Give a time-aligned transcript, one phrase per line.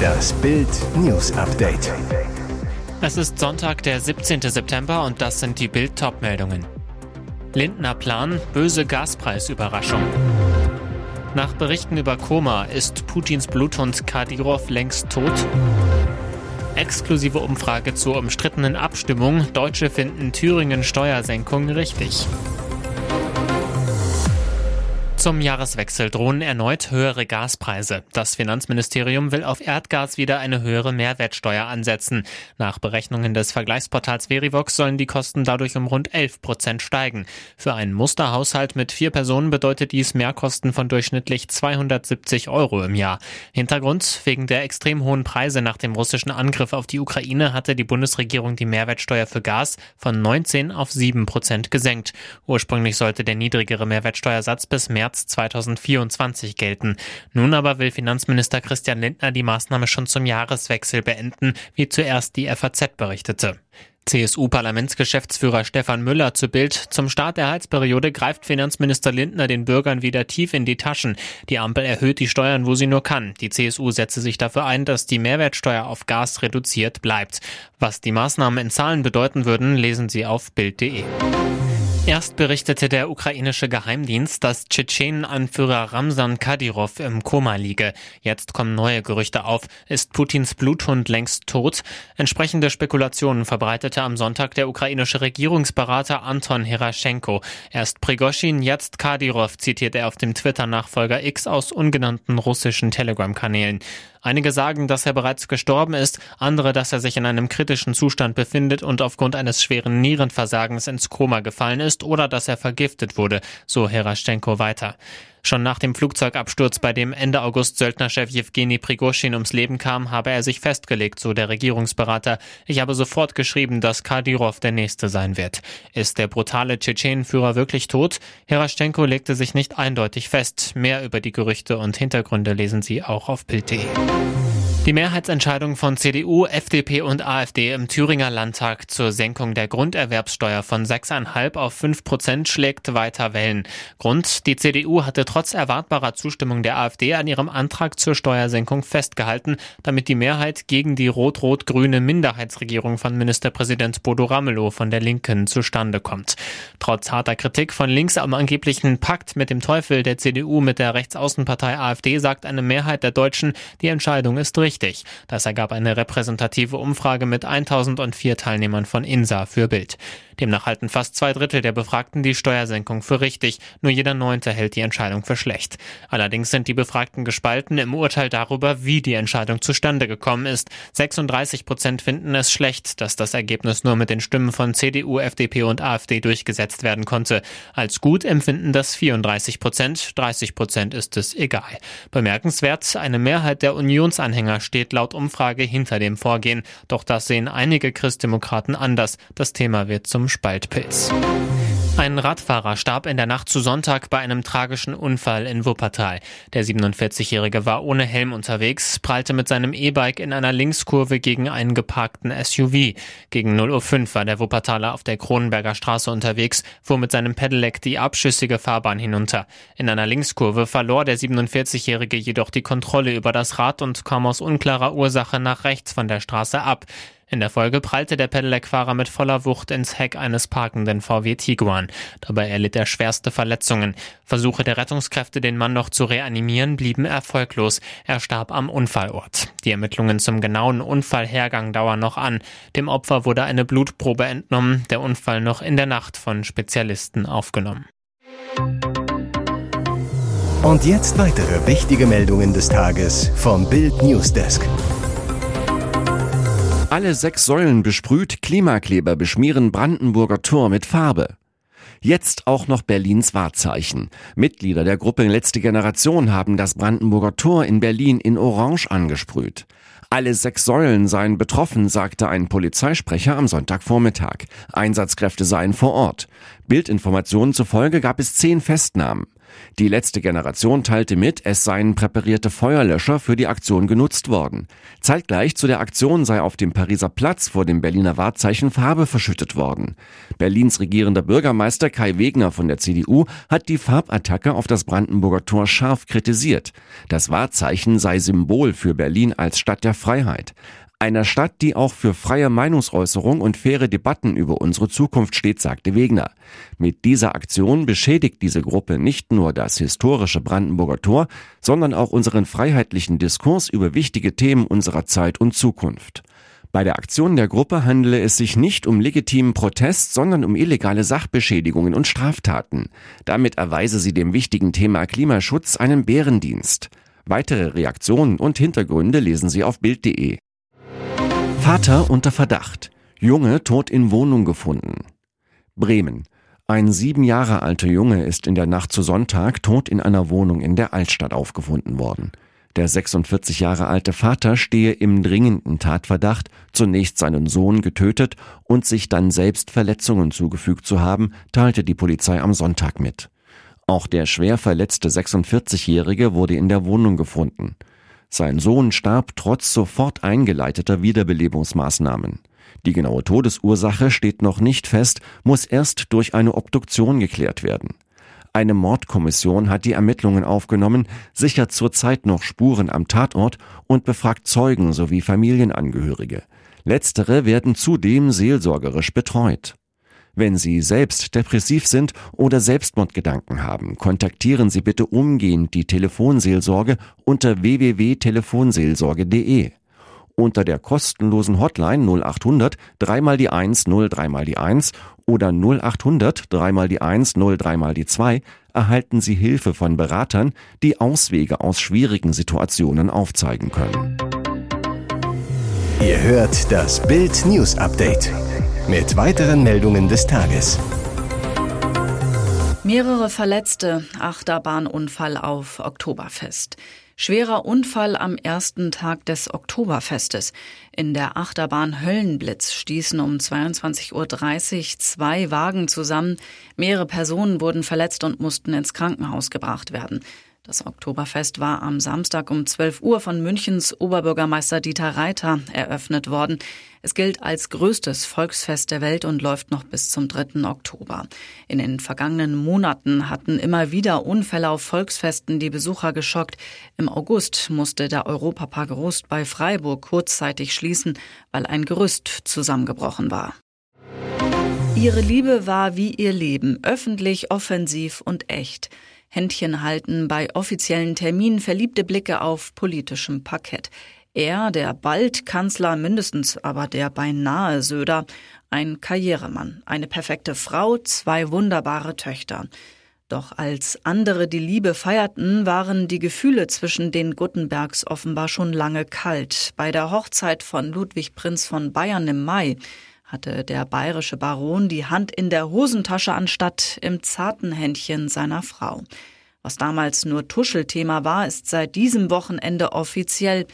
[0.00, 1.92] Das Bild News Update.
[3.00, 4.42] Es ist Sonntag, der 17.
[4.42, 6.66] September und das sind die Bild meldungen
[7.54, 10.02] Lindner Plan, böse Gaspreisüberraschung.
[11.34, 15.32] Nach Berichten über Koma ist Putins Bluthund Kadyrov längst tot.
[16.76, 19.52] Exklusive Umfrage zur umstrittenen Abstimmung.
[19.52, 22.26] Deutsche finden Thüringen Steuersenkung richtig.
[25.20, 28.04] Zum Jahreswechsel drohen erneut höhere Gaspreise.
[28.14, 32.22] Das Finanzministerium will auf Erdgas wieder eine höhere Mehrwertsteuer ansetzen.
[32.56, 37.26] Nach Berechnungen des Vergleichsportals Verivox sollen die Kosten dadurch um rund 11 Prozent steigen.
[37.58, 43.18] Für einen Musterhaushalt mit vier Personen bedeutet dies Mehrkosten von durchschnittlich 270 Euro im Jahr.
[43.52, 47.84] Hintergrund, wegen der extrem hohen Preise nach dem russischen Angriff auf die Ukraine hatte die
[47.84, 52.14] Bundesregierung die Mehrwertsteuer für Gas von 19 auf 7 Prozent gesenkt.
[52.46, 56.96] Ursprünglich sollte der niedrigere Mehrwertsteuersatz bis März März 2024 gelten.
[57.32, 62.46] Nun aber will Finanzminister Christian Lindner die Maßnahme schon zum Jahreswechsel beenden, wie zuerst die
[62.46, 63.58] FAZ berichtete.
[64.06, 66.72] CSU-Parlamentsgeschäftsführer Stefan Müller zu Bild.
[66.72, 71.16] Zum Start der Heizperiode greift Finanzminister Lindner den Bürgern wieder tief in die Taschen.
[71.48, 73.34] Die Ampel erhöht die Steuern, wo sie nur kann.
[73.40, 77.40] Die CSU setze sich dafür ein, dass die Mehrwertsteuer auf Gas reduziert bleibt.
[77.78, 81.04] Was die Maßnahmen in Zahlen bedeuten würden, lesen Sie auf Bild.de.
[82.06, 87.92] Erst berichtete der ukrainische Geheimdienst, dass Tschetschenen-Anführer Ramsan Kadyrov im Koma liege.
[88.22, 89.62] Jetzt kommen neue Gerüchte auf.
[89.86, 91.82] Ist Putins Bluthund längst tot?
[92.16, 97.42] Entsprechende Spekulationen verbreitete am Sonntag der ukrainische Regierungsberater Anton Heraschenko.
[97.70, 103.78] Erst Prigoschin, jetzt Kadyrov, zitiert er auf dem Twitter-Nachfolger X aus ungenannten russischen Telegram-Kanälen.
[104.22, 108.34] Einige sagen, dass er bereits gestorben ist, andere, dass er sich in einem kritischen Zustand
[108.34, 113.40] befindet und aufgrund eines schweren Nierenversagens ins Koma gefallen ist oder dass er vergiftet wurde,
[113.66, 114.96] so Heraschenko weiter.
[115.42, 120.30] Schon nach dem Flugzeugabsturz, bei dem Ende August Söldnerchef Jewgeni Prigoschin ums Leben kam, habe
[120.30, 122.38] er sich festgelegt, so der Regierungsberater.
[122.66, 125.60] Ich habe sofort geschrieben, dass Kadyrov der Nächste sein wird.
[125.94, 128.20] Ist der brutale Tschetschenenführer wirklich tot?
[128.46, 130.72] Heraschenko legte sich nicht eindeutig fest.
[130.74, 133.80] Mehr über die Gerüchte und Hintergründe lesen Sie auch auf Bild.de.
[134.86, 140.86] Die Mehrheitsentscheidung von CDU, FDP und AfD im Thüringer Landtag zur Senkung der Grunderwerbssteuer von
[140.86, 143.64] 6,5 auf 5 Prozent schlägt weiter Wellen.
[143.98, 149.58] Grund, die CDU hatte trotz erwartbarer Zustimmung der AfD an ihrem Antrag zur Steuersenkung festgehalten,
[149.82, 156.00] damit die Mehrheit gegen die rot-rot-grüne Minderheitsregierung von Ministerpräsident Bodo Ramelow von der Linken zustande
[156.00, 156.36] kommt.
[156.78, 160.94] Trotz harter Kritik von links am angeblichen Pakt mit dem Teufel der CDU mit der
[160.94, 163.52] Rechtsaußenpartei AfD sagt eine Mehrheit der Deutschen,
[163.82, 165.04] die Entscheidung ist richtig richtig.
[165.26, 169.98] Das ergab eine repräsentative Umfrage mit 1004 Teilnehmern von INSA für Bild.
[170.40, 174.74] Demnach halten fast zwei Drittel der Befragten die Steuersenkung für richtig, nur jeder Neunte hält
[174.74, 175.76] die Entscheidung für schlecht.
[176.08, 180.70] Allerdings sind die Befragten gespalten im Urteil darüber, wie die Entscheidung zustande gekommen ist.
[180.94, 185.64] 36 Prozent finden es schlecht, dass das Ergebnis nur mit den Stimmen von CDU, FDP
[185.64, 187.42] und AfD durchgesetzt werden konnte.
[187.74, 191.76] Als gut empfinden das 34 Prozent, 30 Prozent ist es egal.
[192.10, 196.62] Bemerkenswert, eine Mehrheit der Unionsanhänger steht laut Umfrage hinter dem Vorgehen.
[196.88, 199.18] Doch das sehen einige Christdemokraten anders.
[199.34, 201.12] Das Thema wird zum Spaltpilz.
[201.96, 206.20] Ein Radfahrer starb in der Nacht zu Sonntag bei einem tragischen Unfall in Wuppertal.
[206.54, 211.74] Der 47-Jährige war ohne Helm unterwegs, prallte mit seinem E-Bike in einer Linkskurve gegen einen
[211.74, 212.94] geparkten SUV.
[213.28, 217.82] Gegen 0.05 Uhr war der Wuppertaler auf der Kronenberger Straße unterwegs, fuhr mit seinem Pedelec
[217.82, 219.46] die abschüssige Fahrbahn hinunter.
[219.76, 224.40] In einer Linkskurve verlor der 47-Jährige jedoch die Kontrolle über das Rad und kam aus
[224.40, 226.86] unklarer Ursache nach rechts von der Straße ab.
[227.32, 231.86] In der Folge prallte der Pedelec-Fahrer mit voller Wucht ins Heck eines parkenden VW Tiguan.
[232.20, 233.94] Dabei erlitt er schwerste Verletzungen.
[234.24, 237.80] Versuche der Rettungskräfte, den Mann noch zu reanimieren, blieben erfolglos.
[238.04, 239.52] Er starb am Unfallort.
[239.64, 242.40] Die Ermittlungen zum genauen Unfallhergang dauern noch an.
[242.74, 247.86] Dem Opfer wurde eine Blutprobe entnommen, der Unfall noch in der Nacht von Spezialisten aufgenommen.
[250.64, 254.62] Und jetzt weitere wichtige Meldungen des Tages vom Bild Newsdesk.
[256.90, 261.36] Alle sechs Säulen besprüht, Klimakleber beschmieren Brandenburger Tor mit Farbe.
[262.00, 264.10] Jetzt auch noch Berlins Wahrzeichen.
[264.34, 269.66] Mitglieder der Gruppe Letzte Generation haben das Brandenburger Tor in Berlin in Orange angesprüht.
[270.10, 274.46] Alle sechs Säulen seien betroffen, sagte ein Polizeisprecher am Sonntagvormittag.
[274.72, 276.26] Einsatzkräfte seien vor Ort.
[276.66, 279.28] Bildinformationen zufolge gab es zehn Festnahmen.
[279.78, 284.68] Die letzte Generation teilte mit, es seien präparierte Feuerlöscher für die Aktion genutzt worden.
[285.00, 289.56] Zeitgleich zu der Aktion sei auf dem Pariser Platz vor dem Berliner Wahrzeichen Farbe verschüttet
[289.56, 289.96] worden.
[290.38, 295.66] Berlins regierender Bürgermeister Kai Wegner von der CDU hat die Farbattacke auf das Brandenburger Tor
[295.66, 296.72] scharf kritisiert.
[297.08, 300.54] Das Wahrzeichen sei Symbol für Berlin als Stadt der Freiheit.
[301.02, 305.94] Einer Stadt, die auch für freie Meinungsäußerung und faire Debatten über unsere Zukunft steht, sagte
[305.94, 306.30] Wegner.
[306.76, 311.28] Mit dieser Aktion beschädigt diese Gruppe nicht nur das historische Brandenburger Tor,
[311.62, 316.22] sondern auch unseren freiheitlichen Diskurs über wichtige Themen unserer Zeit und Zukunft.
[316.70, 321.02] Bei der Aktion der Gruppe handele es sich nicht um legitimen Protest, sondern um illegale
[321.02, 322.90] Sachbeschädigungen und Straftaten.
[323.24, 326.90] Damit erweise sie dem wichtigen Thema Klimaschutz einen Bärendienst.
[327.24, 330.36] Weitere Reaktionen und Hintergründe lesen Sie auf Bild.de.
[331.60, 332.90] Vater unter Verdacht.
[333.18, 335.04] Junge tot in Wohnung gefunden.
[335.76, 336.24] Bremen.
[336.66, 340.62] Ein sieben Jahre alter Junge ist in der Nacht zu Sonntag tot in einer Wohnung
[340.62, 342.32] in der Altstadt aufgefunden worden.
[342.76, 349.08] Der 46 Jahre alte Vater stehe im dringenden Tatverdacht, zunächst seinen Sohn getötet und sich
[349.08, 353.28] dann selbst Verletzungen zugefügt zu haben, teilte die Polizei am Sonntag mit.
[353.86, 357.76] Auch der schwer verletzte 46-Jährige wurde in der Wohnung gefunden.
[358.32, 362.40] Sein Sohn starb trotz sofort eingeleiteter Wiederbelebungsmaßnahmen.
[362.86, 367.90] Die genaue Todesursache steht noch nicht fest, muss erst durch eine Obduktion geklärt werden.
[368.52, 374.92] Eine Mordkommission hat die Ermittlungen aufgenommen, sichert zurzeit noch Spuren am Tatort und befragt Zeugen
[374.92, 376.42] sowie Familienangehörige.
[376.84, 379.74] Letztere werden zudem seelsorgerisch betreut.
[380.40, 386.96] Wenn Sie selbst depressiv sind oder Selbstmordgedanken haben, kontaktieren Sie bitte umgehend die Telefonseelsorge
[387.26, 389.72] unter www.telefonseelsorge.de.
[390.36, 394.92] Unter der kostenlosen Hotline 0800 3 mal die 1 0 3 mal die 1
[395.26, 398.40] oder 0800 3 mal die 1 0 3 mal die 2
[398.72, 404.16] erhalten Sie Hilfe von Beratern, die Auswege aus schwierigen Situationen aufzeigen können.
[406.00, 408.32] Ihr hört das Bild News Update
[408.90, 410.76] mit weiteren Meldungen des Tages.
[412.82, 416.76] Mehrere Verletzte, Achterbahnunfall auf Oktoberfest.
[417.14, 420.52] Schwerer Unfall am ersten Tag des Oktoberfestes.
[420.96, 426.36] In der Achterbahn Höllenblitz stießen um 22.30 Uhr zwei Wagen zusammen.
[426.76, 430.18] Mehrere Personen wurden verletzt und mussten ins Krankenhaus gebracht werden.
[430.70, 436.60] Das Oktoberfest war am Samstag um 12 Uhr von Münchens Oberbürgermeister Dieter Reiter eröffnet worden.
[437.02, 440.62] Es gilt als größtes Volksfest der Welt und läuft noch bis zum 3.
[440.62, 441.26] Oktober.
[441.66, 446.56] In den vergangenen Monaten hatten immer wieder Unfälle auf Volksfesten die Besucher geschockt.
[446.96, 451.18] Im August musste der Europapark Rust bei Freiburg kurzzeitig schließen,
[451.50, 453.54] weil ein Gerüst zusammengebrochen war.
[454.94, 458.88] Ihre Liebe war wie ihr Leben, öffentlich, offensiv und echt.
[459.32, 463.88] Händchen halten bei offiziellen Terminen, verliebte Blicke auf politischem Parkett.
[464.34, 468.26] Er, der bald Kanzler, mindestens aber der beinahe Söder,
[468.70, 472.66] ein Karrieremann, eine perfekte Frau, zwei wunderbare Töchter.
[473.28, 479.04] Doch als andere die Liebe feierten, waren die Gefühle zwischen den Guttenbergs offenbar schon lange
[479.04, 479.70] kalt.
[479.76, 482.76] Bei der Hochzeit von Ludwig Prinz von Bayern im Mai
[483.30, 489.02] hatte der bayerische Baron die Hand in der Hosentasche anstatt im zarten Händchen seiner Frau.
[489.62, 493.66] Was damals nur Tuschelthema war, ist seit diesem Wochenende offiziell.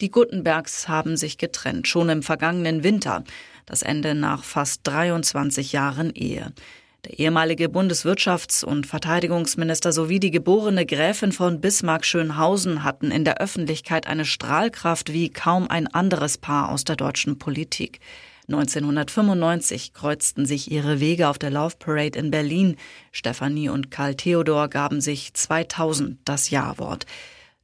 [0.00, 3.22] Die Guttenbergs haben sich getrennt, schon im vergangenen Winter.
[3.66, 6.52] Das Ende nach fast 23 Jahren Ehe.
[7.04, 14.06] Der ehemalige Bundeswirtschafts- und Verteidigungsminister sowie die geborene Gräfin von Bismarck-Schönhausen hatten in der Öffentlichkeit
[14.06, 18.00] eine Strahlkraft wie kaum ein anderes Paar aus der deutschen Politik.
[18.48, 22.76] 1995 kreuzten sich ihre Wege auf der Love Parade in Berlin.
[23.10, 27.06] Stefanie und Karl Theodor gaben sich 2000 das Ja-Wort.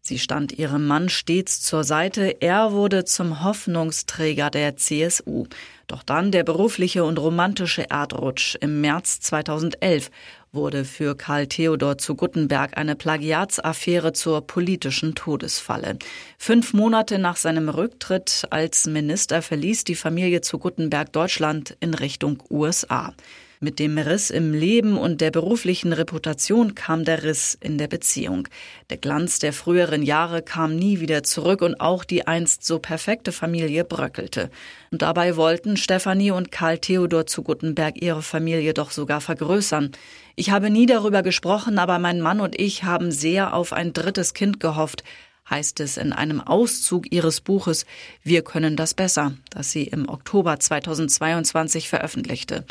[0.03, 5.47] Sie stand ihrem Mann stets zur Seite, er wurde zum Hoffnungsträger der CSU.
[5.87, 10.11] Doch dann der berufliche und romantische Erdrutsch im März 2011
[10.53, 15.97] wurde für Karl Theodor zu Guttenberg eine Plagiatsaffäre zur politischen Todesfalle.
[16.39, 22.43] Fünf Monate nach seinem Rücktritt als Minister verließ die Familie zu Guttenberg Deutschland in Richtung
[22.51, 23.15] USA.
[23.63, 28.49] Mit dem Riss im Leben und der beruflichen Reputation kam der Riss in der Beziehung.
[28.89, 33.33] Der Glanz der früheren Jahre kam nie wieder zurück und auch die einst so perfekte
[33.33, 34.49] Familie bröckelte.
[34.91, 39.93] Und dabei wollten Stefanie und Karl Theodor zu Guttenberg ihre Familie doch sogar vergrößern.
[40.37, 44.33] Ich habe nie darüber gesprochen, aber mein Mann und ich haben sehr auf ein drittes
[44.33, 45.05] Kind gehofft,
[45.51, 47.85] heißt es in einem Auszug ihres Buches
[48.23, 52.65] Wir können das besser, das sie im Oktober 2022 veröffentlichte.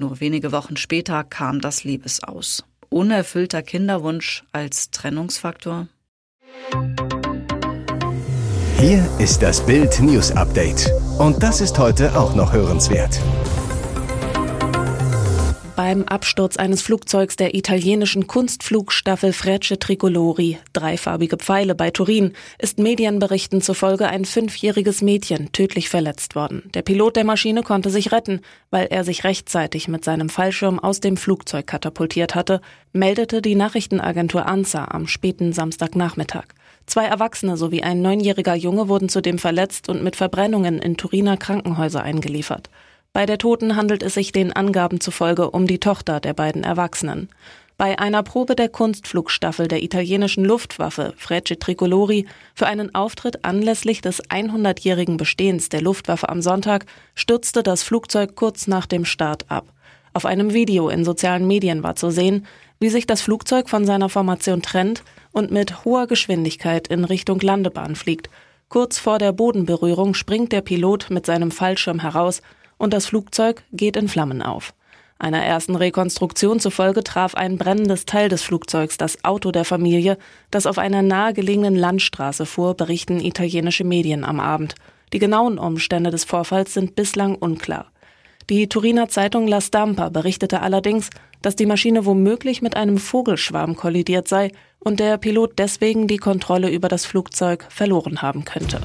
[0.00, 2.62] Nur wenige Wochen später kam das Liebesaus.
[2.88, 5.88] Unerfüllter Kinderwunsch als Trennungsfaktor?
[8.78, 10.88] Hier ist das Bild News Update.
[11.18, 13.20] Und das ist heute auch noch hörenswert.
[15.78, 23.62] Beim Absturz eines Flugzeugs der italienischen Kunstflugstaffel Frecce Tricolori, dreifarbige Pfeile bei Turin, ist Medienberichten
[23.62, 26.68] zufolge ein fünfjähriges Mädchen tödlich verletzt worden.
[26.74, 28.40] Der Pilot der Maschine konnte sich retten,
[28.72, 32.60] weil er sich rechtzeitig mit seinem Fallschirm aus dem Flugzeug katapultiert hatte,
[32.92, 36.46] meldete die Nachrichtenagentur ANSA am späten Samstagnachmittag.
[36.86, 42.02] Zwei Erwachsene sowie ein neunjähriger Junge wurden zudem verletzt und mit Verbrennungen in Turiner Krankenhäuser
[42.02, 42.68] eingeliefert.
[43.12, 47.28] Bei der Toten handelt es sich den Angaben zufolge um die Tochter der beiden Erwachsenen.
[47.76, 54.20] Bei einer Probe der Kunstflugstaffel der italienischen Luftwaffe Frecce Tricolori für einen Auftritt anlässlich des
[54.24, 59.72] 100-jährigen Bestehens der Luftwaffe am Sonntag stürzte das Flugzeug kurz nach dem Start ab.
[60.12, 62.46] Auf einem Video in sozialen Medien war zu sehen,
[62.80, 67.94] wie sich das Flugzeug von seiner Formation trennt und mit hoher Geschwindigkeit in Richtung Landebahn
[67.94, 68.28] fliegt.
[68.68, 72.42] Kurz vor der Bodenberührung springt der Pilot mit seinem Fallschirm heraus
[72.78, 74.72] und das Flugzeug geht in Flammen auf.
[75.20, 80.16] Einer ersten Rekonstruktion zufolge traf ein brennendes Teil des Flugzeugs das Auto der Familie,
[80.52, 84.76] das auf einer nahegelegenen Landstraße fuhr, berichten italienische Medien am Abend.
[85.12, 87.90] Die genauen Umstände des Vorfalls sind bislang unklar.
[88.48, 91.10] Die Turiner Zeitung La Stampa berichtete allerdings,
[91.42, 96.70] dass die Maschine womöglich mit einem Vogelschwarm kollidiert sei und der Pilot deswegen die Kontrolle
[96.70, 98.80] über das Flugzeug verloren haben könnte.